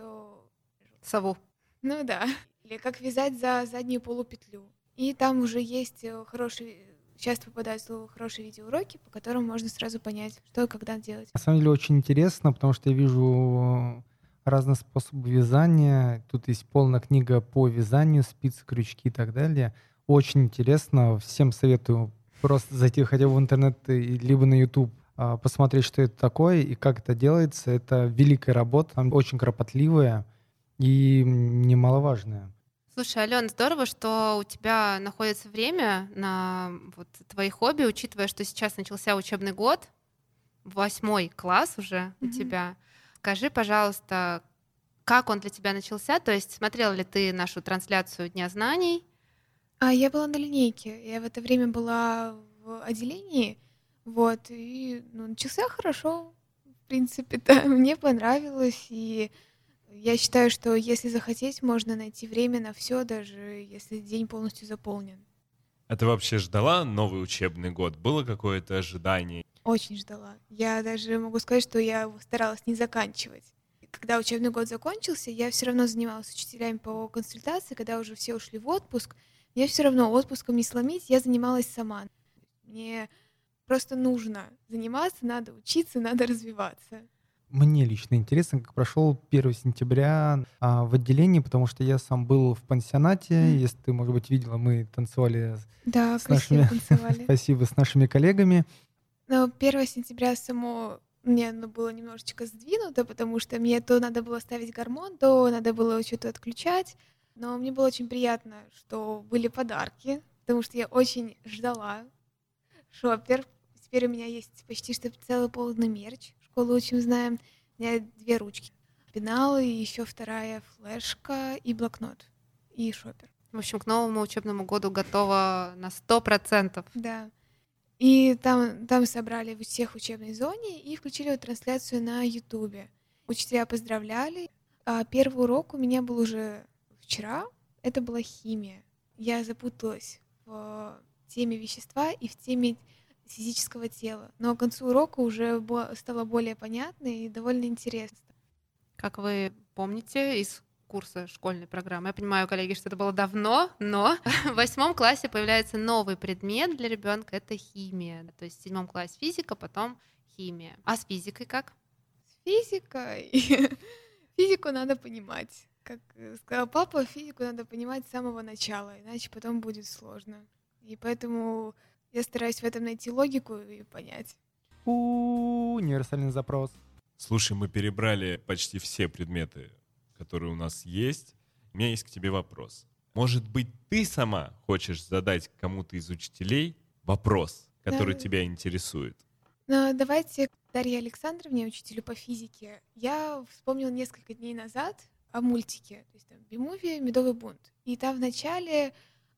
Сову. 1.02 1.38
ну 1.82 2.04
да, 2.06 2.26
или 2.64 2.78
как 2.78 3.02
вязать 3.02 3.38
за 3.38 3.66
заднюю 3.70 4.00
полупетлю. 4.00 4.64
И 4.96 5.14
там 5.14 5.42
уже 5.42 5.60
есть 5.60 6.06
э, 6.06 6.24
хорошие, 6.26 6.78
часто 7.18 7.48
попадаются 7.48 8.08
хорошие 8.08 8.46
видеоуроки, 8.46 8.98
по 8.98 9.10
которым 9.10 9.46
можно 9.46 9.68
сразу 9.68 10.00
понять, 10.00 10.40
что 10.46 10.64
и 10.64 10.68
когда 10.68 10.98
делать. 10.98 11.30
На 11.34 11.40
самом 11.42 11.60
деле 11.60 11.72
очень 11.72 11.98
интересно, 11.98 12.54
потому 12.54 12.72
что 12.72 12.90
я 12.92 12.96
вижу 12.96 14.06
разные 14.46 14.76
способы 14.76 15.30
вязания. 15.30 16.24
Тут 16.32 16.48
есть 16.48 16.66
полная 16.66 17.00
книга 17.00 17.42
по 17.42 17.68
вязанию, 17.68 18.24
спицы, 18.24 18.64
крючки 18.66 19.10
и 19.10 19.12
так 19.12 19.34
далее. 19.34 19.74
Очень 20.08 20.46
интересно. 20.46 21.20
Всем 21.20 21.52
советую 21.52 22.12
просто 22.42 22.76
зайти 22.76 23.04
хотя 23.04 23.28
бы 23.28 23.36
в 23.36 23.40
интернет 23.40 23.78
либо 23.88 24.46
на 24.46 24.60
YouTube 24.60 24.92
а, 25.16 25.38
посмотреть, 25.38 25.84
что 25.86 26.02
это 26.02 26.16
такое 26.18 26.62
и 26.62 26.76
как 26.76 27.00
это 27.00 27.14
делается. 27.14 27.72
Это 27.72 28.06
великая 28.06 28.54
работа, 28.54 29.02
очень 29.12 29.38
кропотливая 29.38 30.26
и 30.78 31.24
немаловажная. 31.26 32.52
Слушай, 32.94 33.24
Ален, 33.24 33.50
здорово, 33.50 33.86
что 33.86 34.38
у 34.40 34.44
тебя 34.44 34.98
находится 35.00 35.48
время 35.48 36.10
на 36.16 36.72
вот 36.98 37.08
твои 37.28 37.50
хобби, 37.50 37.84
учитывая, 37.84 38.28
что 38.28 38.44
сейчас 38.44 38.78
начался 38.78 39.16
учебный 39.16 39.54
год, 39.54 39.88
восьмой 40.64 41.30
класс 41.36 41.76
уже 41.78 42.14
у 42.20 42.26
Мгм. 42.26 42.34
тебя. 42.34 42.76
Скажи, 43.20 43.50
пожалуйста, 43.50 44.42
как 45.04 45.30
он 45.30 45.40
для 45.40 45.50
тебя 45.50 45.74
начался? 45.74 46.20
То 46.20 46.32
есть 46.32 46.54
смотрел 46.54 46.94
ли 46.94 47.04
ты 47.04 47.34
нашу 47.34 47.62
трансляцию 47.62 48.30
Дня 48.30 48.48
знаний? 48.48 49.04
А 49.80 49.92
я 49.94 50.10
была 50.10 50.28
на 50.28 50.38
линейке, 50.38 51.12
я 51.12 51.20
в 51.20 51.26
это 51.26 51.42
время 51.42 51.68
была 51.68 52.36
в 52.64 52.82
отделении, 52.84 53.58
вот, 54.06 54.40
и 54.50 55.04
ну, 55.14 55.28
начался 55.28 55.64
хорошо, 55.70 56.34
в 56.66 56.88
принципе-то, 56.88 57.62
мне 57.66 57.96
понравилось, 57.96 58.88
и 58.90 59.32
я 59.90 60.18
считаю, 60.18 60.50
что 60.50 60.76
если 60.76 61.10
захотеть, 61.10 61.62
можно 61.62 61.96
найти 61.96 62.28
время 62.28 62.60
на 62.60 62.74
все, 62.74 63.04
даже 63.04 63.40
если 63.40 64.00
день 64.00 64.28
полностью 64.28 64.68
заполнен. 64.68 65.26
А 65.88 65.96
ты 65.96 66.06
вообще 66.06 66.38
ждала 66.38 66.86
новый 66.86 67.24
учебный 67.24 67.72
год? 67.72 67.96
Было 67.96 68.24
какое-то 68.24 68.78
ожидание? 68.78 69.44
Очень 69.64 69.98
ждала. 69.98 70.38
Я 70.50 70.82
даже 70.84 71.20
могу 71.20 71.40
сказать, 71.40 71.64
что 71.64 71.80
я 71.80 72.12
старалась 72.22 72.62
не 72.66 72.76
заканчивать. 72.76 73.44
Когда 73.92 74.18
учебный 74.18 74.52
год 74.52 74.68
закончился, 74.68 75.32
я 75.32 75.50
все 75.52 75.68
равно 75.68 75.88
занималась 75.88 76.32
учителями 76.34 76.78
по 76.78 77.08
консультации, 77.08 77.76
когда 77.76 78.00
уже 78.00 78.16
все 78.16 78.36
ушли 78.36 78.60
в 78.60 78.68
отпуск. 78.68 79.16
Мне 79.56 79.68
все 79.68 79.84
равно 79.84 80.12
отпуском 80.12 80.56
не 80.56 80.64
сломить, 80.64 81.10
я 81.10 81.20
занималась 81.20 81.68
сама. 81.68 82.06
Мне 82.64 83.10
просто 83.66 83.96
нужно 83.96 84.46
заниматься, 84.68 85.26
надо 85.26 85.54
учиться, 85.54 86.00
надо 86.00 86.28
развиваться. 86.28 87.02
мне 87.50 87.84
лично 87.84 88.16
интересно, 88.16 88.60
как 88.60 88.74
прошел 88.74 89.20
1 89.32 89.54
сентября 89.54 90.46
а, 90.60 90.86
в 90.86 90.94
отделении, 90.94 91.40
потому 91.40 91.66
что 91.66 91.84
я 91.84 91.98
сам 91.98 92.26
был 92.26 92.54
в 92.54 92.62
пансионате. 92.62 93.34
Mm. 93.34 93.58
Если 93.58 93.78
ты, 93.78 93.92
может 93.92 94.14
быть, 94.14 94.30
видела, 94.30 94.58
мы 94.58 94.86
танцевали 94.86 95.58
да, 95.86 96.20
с 96.20 96.28
нашими... 96.28 96.68
танцевали. 96.68 97.24
Спасибо, 97.24 97.66
с 97.66 97.76
нашими 97.76 98.06
коллегами. 98.06 98.66
Но 99.30 99.44
1 99.44 99.86
сентября 99.86 100.36
само 100.36 101.00
мне 101.22 101.50
оно 101.50 101.68
было 101.68 101.90
немножечко 101.90 102.48
сдвинуто, 102.48 103.06
потому 103.06 103.40
что 103.40 103.60
мне 103.60 103.80
то 103.80 104.00
надо 104.00 104.24
было 104.24 104.40
ставить 104.40 104.74
гормон, 104.74 105.20
то 105.20 105.48
надо 105.52 105.72
было 105.72 106.02
что-то 106.02 106.30
отключать. 106.30 106.98
Но 107.36 107.56
мне 107.60 107.72
было 107.72 107.86
очень 107.86 108.10
приятно, 108.10 108.56
что 108.76 109.24
были 109.30 109.48
подарки, 109.48 110.24
потому 110.42 110.64
что 110.64 110.78
я 110.78 110.88
очень 110.88 111.38
ждала 111.46 112.06
шопер. 112.90 113.46
Теперь 113.84 114.08
у 114.08 114.10
меня 114.10 114.26
есть 114.26 114.66
почти 114.68 114.94
что 114.96 115.12
целый 115.28 115.50
полный 115.50 115.88
мерч. 115.88 116.34
Школу 116.42 116.74
учим 116.74 117.00
знаем. 117.00 117.40
У 117.78 117.84
меня 117.84 118.00
две 118.18 118.38
ручки. 118.38 118.74
Пенал 119.14 119.60
и 119.60 119.68
еще 119.68 120.06
вторая 120.06 120.64
флешка 120.76 121.56
и 121.64 121.76
блокнот. 121.76 122.26
И 122.72 122.92
шопер. 122.92 123.30
В 123.52 123.60
общем, 123.60 123.78
к 123.78 123.86
новому 123.86 124.22
учебному 124.22 124.66
году 124.66 124.90
готова 124.90 125.74
на 125.78 125.92
сто 125.92 126.20
процентов. 126.20 126.86
Да. 126.96 127.30
И 128.00 128.36
там, 128.42 128.88
там 128.88 129.06
собрали 129.06 129.56
всех 129.62 129.92
в 129.92 129.96
учебной 129.96 130.34
зоне 130.34 130.82
и 130.82 130.96
включили 130.96 131.36
трансляцию 131.36 132.02
на 132.02 132.24
Ютубе. 132.24 132.90
Учителя 133.28 133.66
поздравляли. 133.66 134.50
А 134.86 135.04
первый 135.04 135.44
урок 135.44 135.74
у 135.74 135.78
меня 135.78 136.02
был 136.02 136.18
уже 136.18 136.66
вчера. 137.02 137.46
Это 137.84 138.02
была 138.02 138.22
химия. 138.22 138.84
Я 139.18 139.44
запуталась 139.44 140.22
в 140.46 141.00
теме 141.28 141.58
вещества 141.58 142.12
и 142.12 142.28
в 142.28 142.38
теме 142.38 142.78
физического 143.26 143.90
тела. 143.90 144.32
Но 144.40 144.56
к 144.56 144.60
концу 144.60 144.88
урока 144.88 145.20
уже 145.20 145.62
стало 145.96 146.24
более 146.24 146.56
понятно 146.56 147.08
и 147.08 147.30
довольно 147.30 147.66
интересно. 147.66 148.18
Как 148.96 149.18
вы 149.18 149.54
помните 149.76 150.42
из 150.42 150.64
курса 150.90 151.28
школьной 151.28 151.68
программы. 151.68 152.10
Я 152.10 152.14
понимаю, 152.14 152.48
коллеги, 152.48 152.74
что 152.74 152.90
это 152.90 152.98
было 152.98 153.14
давно, 153.14 153.70
но 153.80 154.18
в 154.46 154.56
восьмом 154.56 154.94
классе 154.96 155.30
появляется 155.30 155.78
новый 155.78 156.18
предмет 156.18 156.76
для 156.76 156.90
ребенка 156.90 157.38
это 157.38 157.56
химия. 157.56 158.26
То 158.38 158.46
есть 158.46 158.60
в 158.60 158.64
седьмом 158.64 158.88
классе 158.88 159.16
физика, 159.20 159.56
потом 159.56 159.98
химия. 160.36 160.76
А 160.84 160.98
с 160.98 161.06
физикой 161.06 161.46
как? 161.46 161.74
С 162.28 162.44
физикой 162.44 163.30
физику 164.36 164.72
надо 164.72 164.96
понимать. 164.96 165.68
Как 165.84 166.00
сказал 166.44 166.68
папа, 166.68 167.06
физику 167.06 167.44
надо 167.44 167.66
понимать 167.66 168.06
с 168.06 168.12
самого 168.12 168.42
начала, 168.42 169.00
иначе 169.00 169.30
потом 169.30 169.62
будет 169.62 169.86
сложно. 169.86 170.46
И 170.82 170.96
поэтому 170.96 171.76
я 172.12 172.24
стараюсь 172.24 172.62
в 172.62 172.64
этом 172.64 172.84
найти 172.84 173.12
логику 173.12 173.58
и 173.58 173.84
понять. 173.84 174.36
У, 174.86 175.76
универсальный 175.76 176.32
запрос. 176.32 176.72
Слушай, 177.18 177.54
мы 177.54 177.68
перебрали 177.68 178.38
почти 178.38 178.80
все 178.80 179.08
предметы 179.08 179.72
которые 180.20 180.52
у 180.52 180.56
нас 180.56 180.86
есть, 180.86 181.34
у 181.74 181.78
меня 181.78 181.90
есть 181.90 182.04
к 182.04 182.10
тебе 182.10 182.30
вопрос. 182.30 182.86
Может 183.16 183.50
быть, 183.50 183.68
ты 183.90 184.06
сама 184.06 184.54
хочешь 184.68 185.04
задать 185.04 185.50
кому-то 185.60 185.96
из 185.96 186.10
учителей 186.10 186.76
вопрос, 187.04 187.68
который 187.84 188.14
да. 188.14 188.20
тебя 188.20 188.44
интересует? 188.44 189.18
Ну, 189.68 189.94
давайте 189.94 190.50
Дарье 190.74 191.00
Александровне, 191.00 191.66
учителю 191.66 192.04
по 192.04 192.14
физике. 192.14 192.82
Я 192.96 193.44
вспомнила 193.50 193.90
несколько 193.90 194.34
дней 194.34 194.54
назад 194.54 195.02
о 195.32 195.42
мультике, 195.42 196.06
то 196.12 196.16
есть 196.16 196.28
там 196.28 196.38
Бимуви 196.50 197.00
«Медовый 197.00 197.34
бунт». 197.34 197.74
И 197.86 197.96
там 197.96 198.18
в 198.18 198.20
начале 198.20 198.94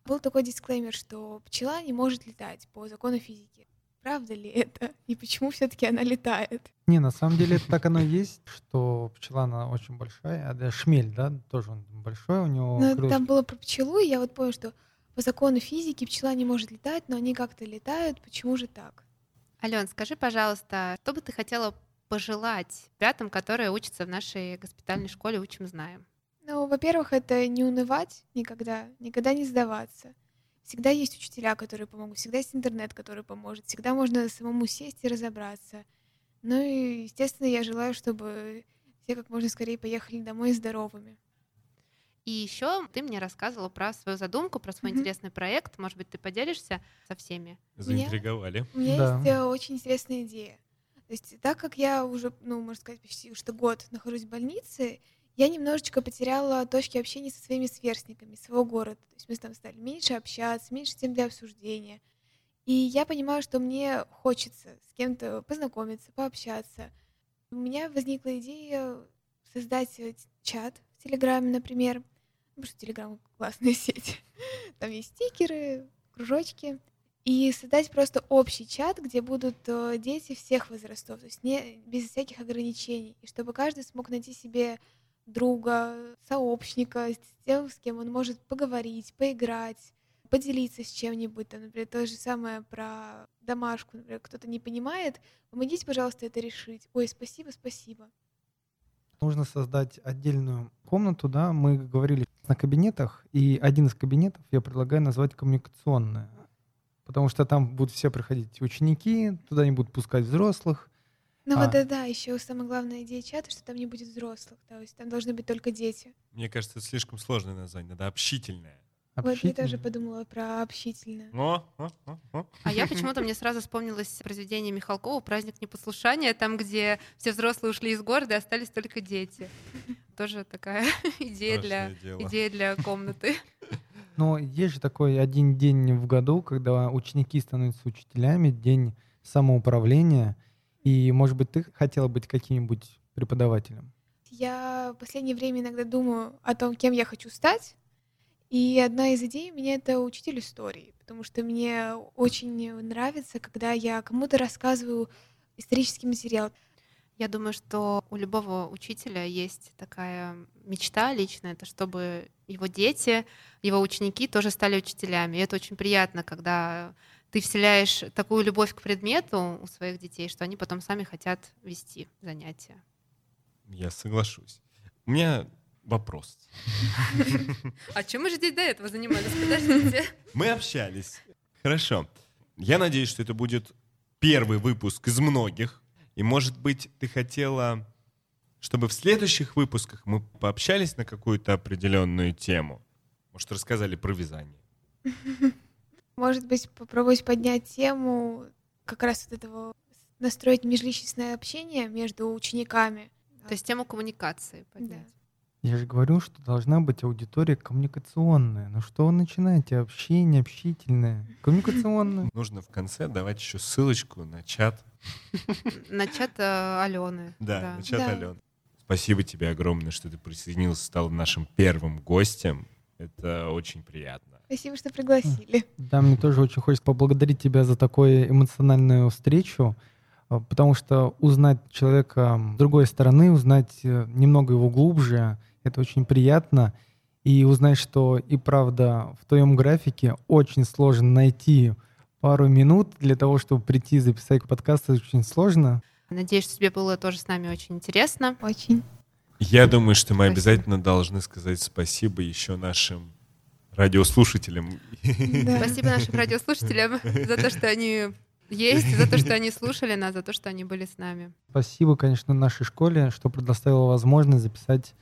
был 0.05 0.19
такой 0.19 0.43
дисклеймер, 0.43 0.93
что 0.93 1.41
пчела 1.45 1.81
не 1.83 1.93
может 1.93 2.25
летать 2.25 2.67
по 2.73 2.87
закону 2.87 3.19
физики 3.19 3.67
правда 4.01 4.33
ли 4.33 4.49
это? 4.49 4.91
И 5.07 5.15
почему 5.15 5.51
все-таки 5.51 5.85
она 5.85 6.03
летает? 6.03 6.71
Не, 6.87 6.99
на 6.99 7.11
самом 7.11 7.37
деле 7.37 7.57
это 7.57 7.67
так 7.67 7.85
оно 7.85 7.99
и 7.99 8.05
есть, 8.05 8.41
что 8.45 9.11
пчела, 9.15 9.43
она 9.43 9.69
очень 9.69 9.97
большая, 9.97 10.49
а 10.49 10.53
да, 10.53 10.71
шмель, 10.71 11.13
да, 11.13 11.31
тоже 11.49 11.71
он 11.71 11.85
большой 11.89 12.39
у 12.39 12.47
него. 12.47 12.79
Ну, 12.79 12.93
крылышки. 12.95 13.13
там 13.13 13.25
было 13.25 13.41
про 13.43 13.55
пчелу, 13.55 13.99
и 13.99 14.07
я 14.07 14.19
вот 14.19 14.33
помню, 14.33 14.53
что 14.53 14.73
по 15.15 15.21
закону 15.21 15.59
физики 15.59 16.05
пчела 16.05 16.33
не 16.33 16.45
может 16.45 16.71
летать, 16.71 17.03
но 17.07 17.17
они 17.17 17.33
как-то 17.33 17.65
летают, 17.65 18.21
почему 18.21 18.57
же 18.57 18.67
так? 18.67 19.03
Ален, 19.63 19.87
скажи, 19.87 20.15
пожалуйста, 20.15 20.97
что 21.01 21.13
бы 21.13 21.21
ты 21.21 21.31
хотела 21.31 21.75
пожелать 22.07 22.89
ребятам, 22.99 23.29
которые 23.29 23.71
учатся 23.71 24.05
в 24.05 24.09
нашей 24.09 24.57
госпитальной 24.57 25.07
школе 25.07 25.39
«Учим, 25.39 25.67
знаем»? 25.67 26.05
Ну, 26.43 26.67
во-первых, 26.67 27.13
это 27.13 27.47
не 27.47 27.63
унывать 27.63 28.25
никогда, 28.33 28.87
никогда 28.99 29.33
не 29.33 29.45
сдаваться. 29.45 30.13
Всегда 30.63 30.89
есть 30.89 31.17
учителя, 31.17 31.55
которые 31.55 31.87
помогут, 31.87 32.17
всегда 32.17 32.37
есть 32.37 32.55
интернет, 32.55 32.93
который 32.93 33.23
поможет, 33.23 33.65
всегда 33.65 33.93
можно 33.93 34.29
самому 34.29 34.65
сесть 34.67 34.99
и 35.01 35.07
разобраться. 35.07 35.85
Ну 36.43 36.61
и, 36.61 37.03
естественно, 37.03 37.47
я 37.47 37.63
желаю, 37.63 37.93
чтобы 37.93 38.65
все 39.03 39.15
как 39.15 39.29
можно 39.29 39.49
скорее 39.49 39.77
поехали 39.77 40.21
домой 40.21 40.53
здоровыми. 40.53 41.17
И 42.25 42.31
еще 42.31 42.87
ты 42.93 43.01
мне 43.01 43.19
рассказывала 43.19 43.69
про 43.69 43.93
свою 43.93 44.17
задумку, 44.17 44.59
про 44.59 44.71
свой 44.71 44.91
mm-hmm. 44.91 44.99
интересный 44.99 45.31
проект. 45.31 45.79
Может 45.79 45.97
быть, 45.97 46.09
ты 46.09 46.17
поделишься 46.19 46.81
со 47.07 47.15
всеми? 47.15 47.57
Заинтриговали. 47.77 48.65
У 48.73 48.79
меня, 48.79 48.93
у 48.93 48.95
меня 48.95 48.97
да. 48.97 49.15
есть 49.17 49.27
э, 49.27 49.43
очень 49.43 49.75
интересная 49.75 50.23
идея. 50.23 50.59
То 51.07 51.13
есть, 51.13 51.41
так 51.41 51.57
как 51.57 51.77
я 51.77 52.05
уже, 52.05 52.31
ну, 52.41 52.61
можно 52.61 52.79
сказать, 52.79 53.01
почти 53.01 53.33
что 53.33 53.53
год 53.53 53.85
нахожусь 53.91 54.23
в 54.23 54.29
больнице, 54.29 55.01
я 55.35 55.47
немножечко 55.47 56.01
потеряла 56.01 56.65
точки 56.65 56.97
общения 56.97 57.31
со 57.31 57.43
своими 57.43 57.67
сверстниками 57.67 58.35
своего 58.35 58.65
города. 58.65 58.97
То 58.97 59.15
есть 59.15 59.29
мы 59.29 59.35
там 59.35 59.53
стали 59.53 59.77
меньше 59.77 60.13
общаться, 60.13 60.73
меньше 60.73 60.95
тем 60.95 61.13
для 61.13 61.25
обсуждения. 61.25 62.01
И 62.65 62.73
я 62.73 63.05
понимаю, 63.05 63.41
что 63.41 63.59
мне 63.59 64.05
хочется 64.11 64.69
с 64.89 64.93
кем-то 64.95 65.41
познакомиться, 65.41 66.11
пообщаться. 66.11 66.91
У 67.49 67.55
меня 67.55 67.89
возникла 67.89 68.37
идея 68.39 68.97
создать 69.53 69.99
чат 70.43 70.75
в 70.97 71.03
Телеграме, 71.03 71.49
например. 71.49 72.03
Потому 72.49 72.67
что 72.67 72.77
Телеграм— 72.77 73.19
классная 73.37 73.73
сеть. 73.73 74.21
Там 74.79 74.91
есть 74.91 75.09
стикеры, 75.15 75.87
кружочки. 76.11 76.79
И 77.23 77.51
создать 77.51 77.91
просто 77.91 78.25
общий 78.29 78.67
чат, 78.67 78.97
где 78.97 79.21
будут 79.21 79.57
э, 79.67 79.97
дети 79.99 80.33
всех 80.33 80.71
возрастов, 80.71 81.19
то 81.19 81.27
есть 81.27 81.43
не, 81.43 81.75
без 81.85 82.09
всяких 82.09 82.39
ограничений. 82.39 83.15
И 83.21 83.27
чтобы 83.27 83.53
каждый 83.53 83.83
смог 83.83 84.09
найти 84.09 84.33
себе 84.33 84.79
друга, 85.31 85.95
сообщника, 86.27 87.09
с 87.09 87.19
тем, 87.45 87.69
с 87.69 87.75
кем 87.75 87.99
он 87.99 88.11
может 88.11 88.39
поговорить, 88.39 89.13
поиграть, 89.17 89.93
поделиться 90.29 90.83
с 90.83 90.91
чем-нибудь. 90.91 91.51
Например, 91.51 91.87
то 91.87 92.05
же 92.05 92.13
самое 92.13 92.61
про 92.63 93.27
домашку, 93.41 93.97
например, 93.97 94.19
кто-то 94.19 94.47
не 94.47 94.59
понимает, 94.59 95.19
помогите, 95.49 95.85
пожалуйста, 95.85 96.25
это 96.25 96.39
решить. 96.39 96.87
Ой, 96.93 97.07
спасибо, 97.07 97.51
спасибо. 97.51 98.09
Нужно 99.21 99.43
создать 99.43 99.99
отдельную 100.03 100.71
комнату, 100.85 101.29
да, 101.29 101.53
мы 101.53 101.77
говорили 101.77 102.25
на 102.47 102.55
кабинетах, 102.55 103.25
и 103.31 103.59
один 103.61 103.87
из 103.87 103.93
кабинетов 103.93 104.43
я 104.51 104.61
предлагаю 104.61 105.01
назвать 105.01 105.35
коммуникационное, 105.35 106.29
потому 107.05 107.29
что 107.29 107.45
там 107.45 107.75
будут 107.75 107.93
все 107.93 108.09
приходить 108.09 108.61
ученики, 108.61 109.37
туда 109.47 109.65
не 109.65 109.71
будут 109.71 109.93
пускать 109.93 110.25
взрослых, 110.25 110.89
ну 111.51 111.57
а. 111.57 111.65
вот 111.65 111.71
да, 111.71 111.83
да, 111.83 112.03
еще 112.05 112.39
самая 112.39 112.65
главная 112.65 113.03
идея 113.03 113.21
чата, 113.21 113.51
что 113.51 113.61
там 113.61 113.75
не 113.75 113.85
будет 113.85 114.07
взрослых, 114.07 114.57
то 114.69 114.79
есть 114.79 114.95
там 114.95 115.09
должны 115.09 115.33
быть 115.33 115.45
только 115.45 115.69
дети. 115.71 116.13
Мне 116.31 116.47
кажется, 116.47 116.79
это 116.79 116.87
слишком 116.87 117.17
сложное 117.17 117.53
название, 117.53 117.89
надо 117.89 118.07
общительное. 118.07 118.79
Вот 119.17 119.37
я 119.39 119.53
тоже 119.53 119.77
подумала 119.77 120.23
про 120.23 120.61
общительное. 120.61 121.29
О, 121.33 121.65
о, 121.77 121.89
о, 122.05 122.19
о. 122.31 122.45
А 122.63 122.71
я 122.71 122.87
почему-то 122.87 123.19
мне 123.19 123.33
сразу 123.33 123.59
вспомнилось 123.59 124.21
произведение 124.23 124.71
Михалкова 124.71 125.19
«Праздник 125.19 125.61
непослушания», 125.61 126.33
там, 126.33 126.55
где 126.55 126.97
все 127.17 127.33
взрослые 127.33 127.71
ушли 127.71 127.91
из 127.91 128.01
города, 128.01 128.35
и 128.35 128.37
остались 128.37 128.69
только 128.69 129.01
дети. 129.01 129.49
Тоже 130.15 130.45
такая 130.45 130.85
идея 131.19 131.59
для, 131.59 131.91
идея 132.21 132.49
для 132.49 132.75
комнаты. 132.77 133.35
Но 134.15 134.37
есть 134.37 134.75
же 134.75 134.79
такой 134.79 135.19
один 135.19 135.57
день 135.57 135.93
в 135.93 136.07
году, 136.07 136.41
когда 136.41 136.89
ученики 136.89 137.41
становятся 137.41 137.81
учителями, 137.83 138.49
день 138.49 138.93
самоуправления— 139.21 140.37
и, 140.83 141.11
может 141.11 141.35
быть, 141.37 141.51
ты 141.51 141.63
хотела 141.73 142.07
быть 142.07 142.27
каким-нибудь 142.27 142.99
преподавателем? 143.13 143.91
Я 144.29 144.93
в 144.95 144.99
последнее 144.99 145.35
время 145.35 145.61
иногда 145.61 145.83
думаю 145.83 146.39
о 146.41 146.55
том, 146.55 146.75
кем 146.75 146.93
я 146.93 147.05
хочу 147.05 147.29
стать. 147.29 147.75
И 148.49 148.81
одна 148.85 149.09
из 149.09 149.23
идей 149.23 149.51
у 149.51 149.55
меня 149.55 149.75
это 149.75 149.99
учитель 149.99 150.39
истории, 150.39 150.93
потому 150.99 151.23
что 151.23 151.41
мне 151.41 151.93
очень 152.15 152.81
нравится, 152.81 153.39
когда 153.39 153.71
я 153.71 154.01
кому-то 154.01 154.37
рассказываю 154.37 155.09
исторический 155.55 156.07
материал. 156.07 156.51
Я 157.17 157.27
думаю, 157.27 157.53
что 157.53 158.03
у 158.09 158.15
любого 158.15 158.67
учителя 158.67 159.23
есть 159.23 159.71
такая 159.77 160.35
мечта 160.65 161.13
личная, 161.13 161.53
это 161.53 161.65
чтобы 161.65 162.29
его 162.47 162.67
дети, 162.67 163.25
его 163.61 163.79
ученики 163.79 164.27
тоже 164.27 164.49
стали 164.49 164.77
учителями. 164.77 165.37
И 165.37 165.39
это 165.39 165.55
очень 165.55 165.77
приятно, 165.77 166.23
когда 166.23 166.93
ты 167.31 167.41
вселяешь 167.41 168.03
такую 168.13 168.43
любовь 168.43 168.73
к 168.73 168.81
предмету 168.81 169.59
у 169.61 169.67
своих 169.67 169.99
детей, 169.99 170.29
что 170.29 170.43
они 170.43 170.55
потом 170.55 170.81
сами 170.81 171.03
хотят 171.03 171.39
вести 171.63 172.07
занятия. 172.21 172.81
Я 173.67 173.89
соглашусь. 173.89 174.61
У 175.05 175.11
меня 175.11 175.47
вопрос. 175.83 176.37
А 177.95 178.03
чем 178.03 178.23
мы 178.23 178.29
же 178.29 178.35
здесь 178.35 178.53
до 178.53 178.61
этого 178.61 178.89
занимались? 178.89 179.31
Подождите. 179.31 180.05
Мы 180.33 180.49
общались. 180.49 181.21
Хорошо. 181.63 182.07
Я 182.57 182.77
надеюсь, 182.77 183.09
что 183.09 183.23
это 183.23 183.33
будет 183.33 183.71
первый 184.19 184.57
выпуск 184.57 185.07
из 185.07 185.19
многих. 185.19 185.81
И, 186.15 186.23
может 186.23 186.57
быть, 186.57 186.89
ты 186.99 187.07
хотела 187.07 187.87
чтобы 188.61 188.87
в 188.87 188.93
следующих 188.93 189.55
выпусках 189.55 190.05
мы 190.05 190.21
пообщались 190.21 190.95
на 190.95 191.03
какую-то 191.03 191.53
определенную 191.53 192.31
тему. 192.31 192.81
Может, 193.33 193.51
рассказали 193.51 193.95
про 193.95 194.13
вязание. 194.13 194.61
Может 196.21 196.45
быть, 196.45 196.69
попробовать 196.69 197.25
поднять 197.25 197.63
тему 197.63 198.45
как 198.85 199.01
раз 199.01 199.27
вот 199.27 199.39
этого 199.39 199.73
настроить 200.19 200.63
межличностное 200.63 201.33
общение 201.33 201.89
между 201.89 202.31
учениками. 202.31 203.09
То 203.47 203.53
есть 203.53 203.65
тему 203.65 203.85
коммуникации 203.85 204.67
поднять. 204.71 205.07
Я 205.63 205.77
же 205.77 205.87
говорю, 205.87 206.19
что 206.19 206.39
должна 206.43 206.79
быть 206.79 207.03
аудитория 207.03 207.55
коммуникационная. 207.55 208.69
Ну 208.69 208.81
что 208.81 209.07
вы 209.07 209.13
начинаете? 209.13 209.79
Общение, 209.79 210.41
общительное. 210.41 211.25
Коммуникационное. 211.41 212.29
Нужно 212.35 212.61
в 212.61 212.67
конце 212.67 213.07
давать 213.07 213.39
еще 213.39 213.57
ссылочку 213.57 214.23
на 214.23 214.43
чат. 214.43 214.85
На 215.89 216.05
чат 216.05 216.33
э, 216.37 216.81
Алены. 216.83 217.33
Да, 217.39 217.77
на 217.77 217.81
чат 217.81 217.99
Да. 217.99 218.11
Алены. 218.11 218.39
Спасибо 218.85 219.23
тебе 219.23 219.49
огромное, 219.49 219.89
что 219.89 220.07
ты 220.07 220.19
присоединился, 220.19 220.85
стал 220.85 221.09
нашим 221.09 221.47
первым 221.55 221.99
гостем. 221.99 222.67
Это 222.99 223.49
очень 223.49 223.81
приятно. 223.81 224.30
Спасибо, 224.51 224.75
что 224.75 224.89
пригласили. 224.89 225.63
Да, 225.77 226.01
мне 226.01 226.17
тоже 226.17 226.41
очень 226.41 226.61
хочется 226.61 226.83
поблагодарить 226.83 227.39
тебя 227.39 227.63
за 227.63 227.77
такую 227.77 228.29
эмоциональную 228.29 229.09
встречу, 229.09 229.77
а, 230.27 230.41
потому 230.41 230.73
что 230.73 231.15
узнать 231.19 231.59
человека 231.69 232.37
с 232.55 232.57
другой 232.57 232.85
стороны, 232.85 233.31
узнать 233.31 233.79
э, 233.83 234.07
немного 234.09 234.55
его 234.55 234.69
глубже, 234.69 235.37
это 235.63 235.79
очень 235.79 236.03
приятно. 236.03 236.73
И 237.23 237.45
узнать, 237.45 237.77
что 237.77 238.17
и 238.17 238.35
правда 238.35 239.15
в 239.21 239.25
твоем 239.25 239.55
графике 239.55 240.15
очень 240.27 240.65
сложно 240.65 241.07
найти 241.07 241.71
пару 242.19 242.49
минут 242.49 242.89
для 242.99 243.15
того, 243.15 243.37
чтобы 243.37 243.61
прийти 243.61 243.97
и 243.97 243.99
записать 243.99 244.43
подкаст, 244.43 244.89
это 244.89 245.01
очень 245.01 245.23
сложно. 245.23 245.81
Надеюсь, 246.09 246.43
что 246.43 246.57
тебе 246.57 246.71
было 246.71 246.97
тоже 246.97 247.19
с 247.19 247.27
нами 247.29 247.47
очень 247.47 247.75
интересно. 247.75 248.35
Очень. 248.41 248.83
Я 249.39 249.65
думаю, 249.67 249.95
что 249.95 250.13
мы 250.13 250.25
Спасибо. 250.25 250.33
обязательно 250.33 250.81
должны 250.81 251.21
сказать 251.21 251.61
спасибо 251.61 252.21
еще 252.21 252.57
нашим 252.57 253.13
радиослушателям. 253.75 254.79
Да. 255.03 255.57
Спасибо 255.57 255.89
нашим 255.89 256.15
радиослушателям 256.15 256.99
за 257.03 257.37
то, 257.37 257.49
что 257.49 257.67
они 257.67 258.09
есть, 258.49 258.95
за 258.97 259.07
то, 259.07 259.17
что 259.17 259.33
они 259.33 259.51
слушали 259.51 259.95
нас, 259.95 260.13
за 260.13 260.21
то, 260.21 260.33
что 260.33 260.49
они 260.49 260.63
были 260.63 260.85
с 260.85 260.97
нами. 260.97 261.31
Спасибо, 261.49 261.95
конечно, 261.95 262.33
нашей 262.33 262.65
школе, 262.65 263.09
что 263.11 263.29
предоставила 263.29 263.87
возможность 263.87 264.43
записать 264.43 264.93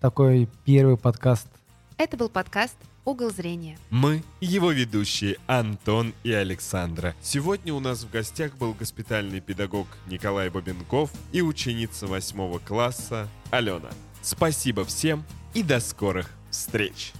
такой 0.00 0.48
первый 0.64 0.96
подкаст. 0.96 1.48
Это 1.96 2.16
был 2.16 2.28
подкаст 2.28 2.76
«Угол 3.04 3.30
зрения». 3.30 3.78
Мы 3.90 4.22
его 4.40 4.72
ведущие 4.72 5.36
Антон 5.46 6.12
и 6.24 6.32
Александра. 6.32 7.14
Сегодня 7.22 7.72
у 7.72 7.80
нас 7.80 8.02
в 8.02 8.10
гостях 8.10 8.56
был 8.56 8.74
госпитальный 8.74 9.40
педагог 9.40 9.86
Николай 10.06 10.48
Бабенков 10.50 11.10
и 11.32 11.42
ученица 11.42 12.06
восьмого 12.06 12.58
класса 12.58 13.28
Алена. 13.50 13.90
Спасибо 14.22 14.84
всем 14.84 15.24
и 15.52 15.62
до 15.62 15.78
скорых 15.80 16.30
встреч! 16.50 17.12